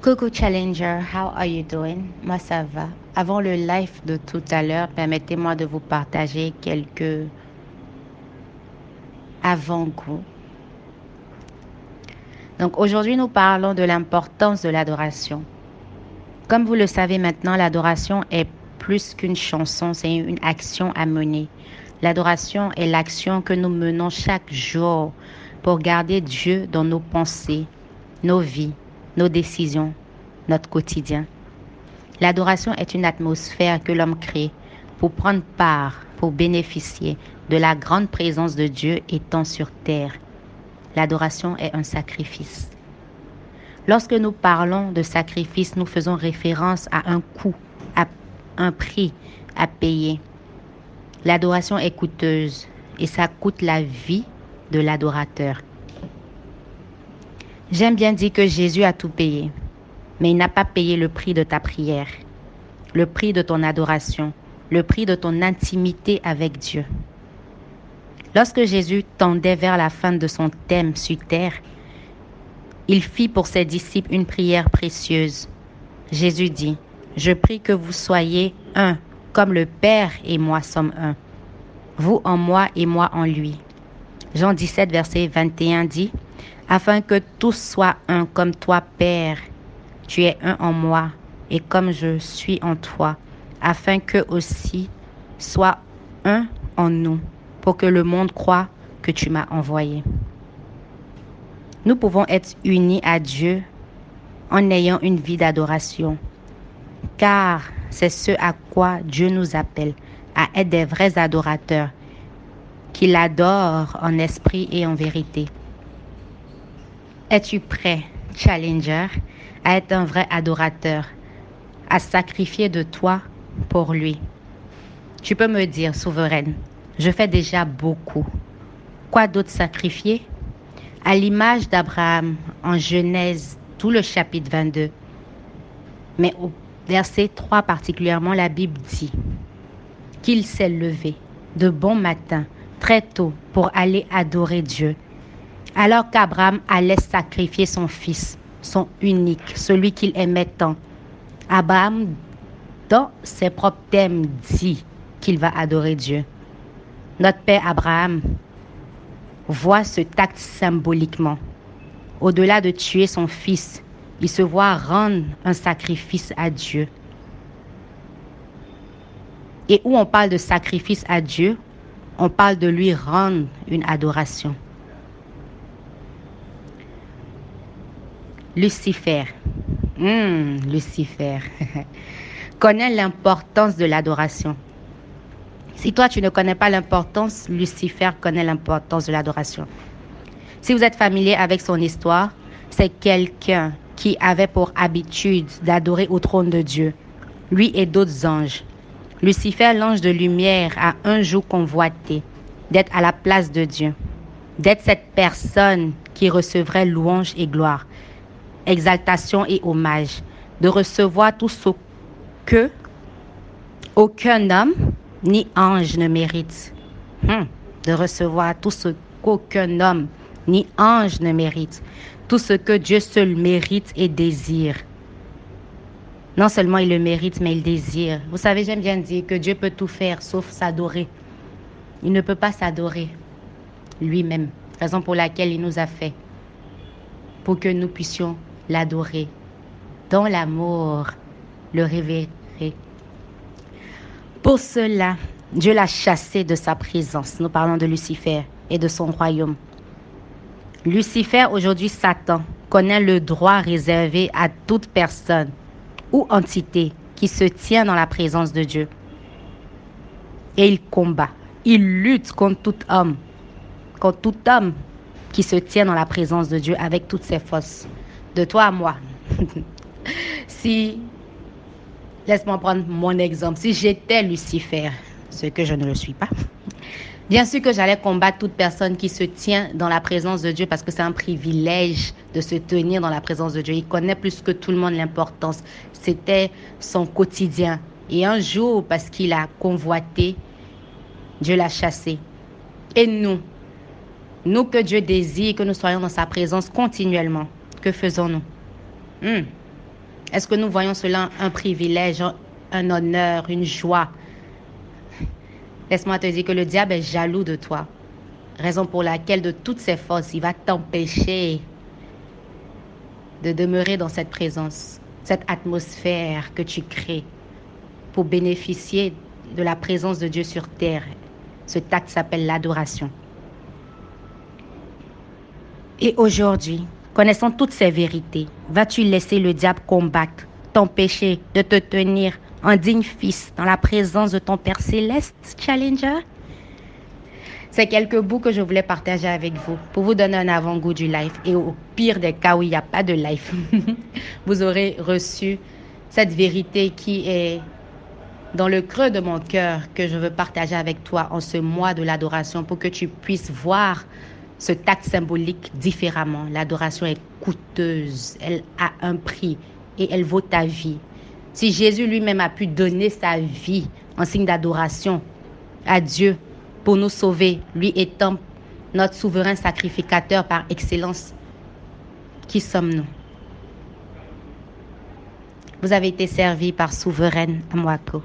[0.00, 2.12] Coco Challenger, how are you doing?
[2.22, 2.88] Moi, ça va.
[3.16, 7.26] Avant le live de tout à l'heure, permettez-moi de vous partager quelques
[9.42, 10.22] avant-goûts.
[12.60, 15.42] Donc, aujourd'hui, nous parlons de l'importance de l'adoration.
[16.46, 18.46] Comme vous le savez maintenant, l'adoration est
[18.78, 21.48] plus qu'une chanson, c'est une action à mener.
[22.02, 25.12] L'adoration est l'action que nous menons chaque jour
[25.62, 27.66] pour garder Dieu dans nos pensées,
[28.22, 28.74] nos vies,
[29.18, 29.92] nos décisions,
[30.48, 31.26] notre quotidien.
[32.20, 34.52] L'adoration est une atmosphère que l'homme crée
[34.98, 37.16] pour prendre part, pour bénéficier
[37.50, 40.12] de la grande présence de Dieu étant sur terre.
[40.94, 42.70] L'adoration est un sacrifice.
[43.88, 47.54] Lorsque nous parlons de sacrifice, nous faisons référence à un coût,
[47.96, 48.06] à
[48.56, 49.12] un prix
[49.56, 50.20] à payer.
[51.24, 52.68] L'adoration est coûteuse
[53.00, 54.24] et ça coûte la vie
[54.70, 55.60] de l'adorateur.
[57.70, 59.50] J'aime bien dire que Jésus a tout payé,
[60.20, 62.08] mais il n'a pas payé le prix de ta prière,
[62.94, 64.32] le prix de ton adoration,
[64.70, 66.86] le prix de ton intimité avec Dieu.
[68.34, 71.52] Lorsque Jésus tendait vers la fin de son thème sur terre,
[72.88, 75.46] il fit pour ses disciples une prière précieuse.
[76.10, 76.78] Jésus dit,
[77.18, 78.96] Je prie que vous soyez un,
[79.34, 81.16] comme le Père et moi sommes un.
[81.98, 83.58] Vous en moi et moi en lui.
[84.34, 86.10] Jean 17, verset 21 dit,
[86.68, 89.38] afin que tous soient un comme toi, Père.
[90.06, 91.10] Tu es un en moi
[91.50, 93.16] et comme je suis en toi,
[93.60, 94.88] afin que aussi
[95.38, 95.78] soient
[96.24, 97.20] un en nous,
[97.60, 98.68] pour que le monde croit
[99.02, 100.02] que tu m'as envoyé.
[101.84, 103.62] Nous pouvons être unis à Dieu
[104.50, 106.18] en ayant une vie d'adoration,
[107.16, 109.94] car c'est ce à quoi Dieu nous appelle,
[110.34, 111.90] à être des vrais adorateurs,
[112.92, 115.46] qui l'adorent en esprit et en vérité.
[117.30, 119.08] Es-tu prêt, Challenger,
[119.62, 121.04] à être un vrai adorateur,
[121.90, 123.20] à sacrifier de toi
[123.68, 124.18] pour lui?
[125.22, 126.54] Tu peux me dire, souveraine,
[126.98, 128.24] je fais déjà beaucoup.
[129.10, 130.22] Quoi d'autre sacrifier?
[131.04, 134.90] À l'image d'Abraham en Genèse, tout le chapitre 22.
[136.18, 136.50] Mais au
[136.88, 139.12] verset 3 particulièrement, la Bible dit
[140.22, 141.14] qu'il s'est levé
[141.56, 142.46] de bon matin,
[142.80, 144.96] très tôt, pour aller adorer Dieu
[145.74, 150.76] alors qu'Abraham allait sacrifier son fils, son unique, celui qu'il aimait tant.
[151.48, 152.14] Abraham,
[152.88, 154.84] dans ses propres thèmes, dit
[155.20, 156.24] qu'il va adorer Dieu.
[157.20, 158.20] Notre père Abraham
[159.48, 161.38] voit ce acte symboliquement.
[162.20, 163.82] Au-delà de tuer son fils,
[164.20, 166.88] il se voit rendre un sacrifice à Dieu.
[169.68, 171.56] Et où on parle de sacrifice à Dieu,
[172.18, 174.54] on parle de lui rendre une adoration.
[178.56, 179.24] Lucifer.
[179.98, 181.38] Hmm, Lucifer.
[182.58, 184.56] connais l'importance de l'adoration.
[185.76, 189.66] Si toi, tu ne connais pas l'importance, Lucifer connaît l'importance de l'adoration.
[190.60, 192.30] Si vous êtes familier avec son histoire,
[192.70, 196.94] c'est quelqu'un qui avait pour habitude d'adorer au trône de Dieu,
[197.52, 198.64] lui et d'autres anges.
[199.22, 202.22] Lucifer, l'ange de lumière, a un jour convoité
[202.70, 203.94] d'être à la place de Dieu,
[204.58, 207.86] d'être cette personne qui recevrait louange et gloire
[208.66, 210.22] exaltation et hommage,
[210.60, 211.70] de recevoir tout ce
[212.44, 212.70] que
[213.96, 214.74] aucun homme
[215.22, 216.72] ni ange ne mérite.
[217.22, 217.44] Hmm.
[217.84, 220.08] De recevoir tout ce qu'aucun homme
[220.46, 221.82] ni ange ne mérite.
[222.28, 224.76] Tout ce que Dieu seul mérite et désire.
[226.36, 228.20] Non seulement il le mérite, mais il désire.
[228.30, 231.08] Vous savez, j'aime bien dire que Dieu peut tout faire sauf s'adorer.
[232.02, 233.08] Il ne peut pas s'adorer
[234.00, 234.48] lui-même,
[234.80, 236.12] raison pour laquelle il nous a fait,
[237.42, 238.36] pour que nous puissions
[238.68, 239.28] l'adorer,
[240.10, 241.06] dans l'amour,
[241.72, 242.28] le révérer.
[244.42, 245.16] Pour cela,
[245.52, 247.40] Dieu l'a chassé de sa présence.
[247.40, 249.56] Nous parlons de Lucifer et de son royaume.
[250.84, 255.50] Lucifer, aujourd'hui Satan, connaît le droit réservé à toute personne
[256.12, 258.88] ou entité qui se tient dans la présence de Dieu.
[260.56, 261.30] Et il combat,
[261.64, 263.16] il lutte contre tout homme,
[264.00, 264.72] contre tout homme
[265.32, 267.88] qui se tient dans la présence de Dieu avec toutes ses forces
[268.38, 268.94] de toi à moi.
[270.46, 270.98] si,
[272.26, 274.90] laisse-moi prendre mon exemple, si j'étais Lucifer,
[275.30, 276.28] ce que je ne le suis pas,
[277.28, 280.66] bien sûr que j'allais combattre toute personne qui se tient dans la présence de Dieu
[280.66, 283.74] parce que c'est un privilège de se tenir dans la présence de Dieu.
[283.74, 285.64] Il connaît plus que tout le monde l'importance.
[285.92, 287.80] C'était son quotidien.
[288.08, 290.36] Et un jour, parce qu'il a convoité,
[291.40, 292.18] Dieu l'a chassé.
[292.94, 293.40] Et nous,
[294.46, 297.48] nous que Dieu désire que nous soyons dans sa présence continuellement
[297.80, 298.42] que faisons-nous?
[299.22, 299.44] Hmm.
[300.32, 302.22] Est-ce que nous voyons cela un privilège,
[302.72, 304.10] un honneur, une joie?
[305.90, 307.86] Laisse-moi te dire que le diable est jaloux de toi.
[308.58, 311.60] Raison pour laquelle de toutes ses forces, il va t'empêcher
[313.42, 317.24] de demeurer dans cette présence, cette atmosphère que tu crées
[318.12, 319.14] pour bénéficier
[319.56, 321.04] de la présence de Dieu sur terre.
[321.66, 323.10] Ce acte s'appelle l'adoration.
[326.00, 326.84] Et aujourd'hui,
[327.14, 333.02] connaissant toutes ces vérités, vas-tu laisser le diable combattre, t'empêcher de te tenir un digne
[333.02, 336.20] fils dans la présence de ton Père céleste, Challenger?
[337.70, 341.06] C'est quelques bouts que je voulais partager avec vous pour vous donner un avant-goût du
[341.06, 341.34] life.
[341.44, 343.52] Et au pire des cas où il n'y a pas de life,
[344.46, 345.58] vous aurez reçu
[346.10, 347.60] cette vérité qui est
[348.54, 351.94] dans le creux de mon cœur que je veux partager avec toi en ce mois
[351.94, 354.06] de l'adoration pour que tu puisses voir
[354.58, 356.46] ce acte symbolique différemment.
[356.50, 359.56] L'adoration est coûteuse, elle a un prix
[359.98, 360.98] et elle vaut ta vie.
[361.52, 365.22] Si Jésus lui-même a pu donner sa vie en signe d'adoration
[365.86, 366.36] à Dieu
[366.84, 368.36] pour nous sauver, lui étant
[368.94, 371.34] notre souverain sacrificateur par excellence,
[372.46, 373.06] qui sommes-nous?
[375.82, 378.22] Vous avez été servi par souveraine Amwako.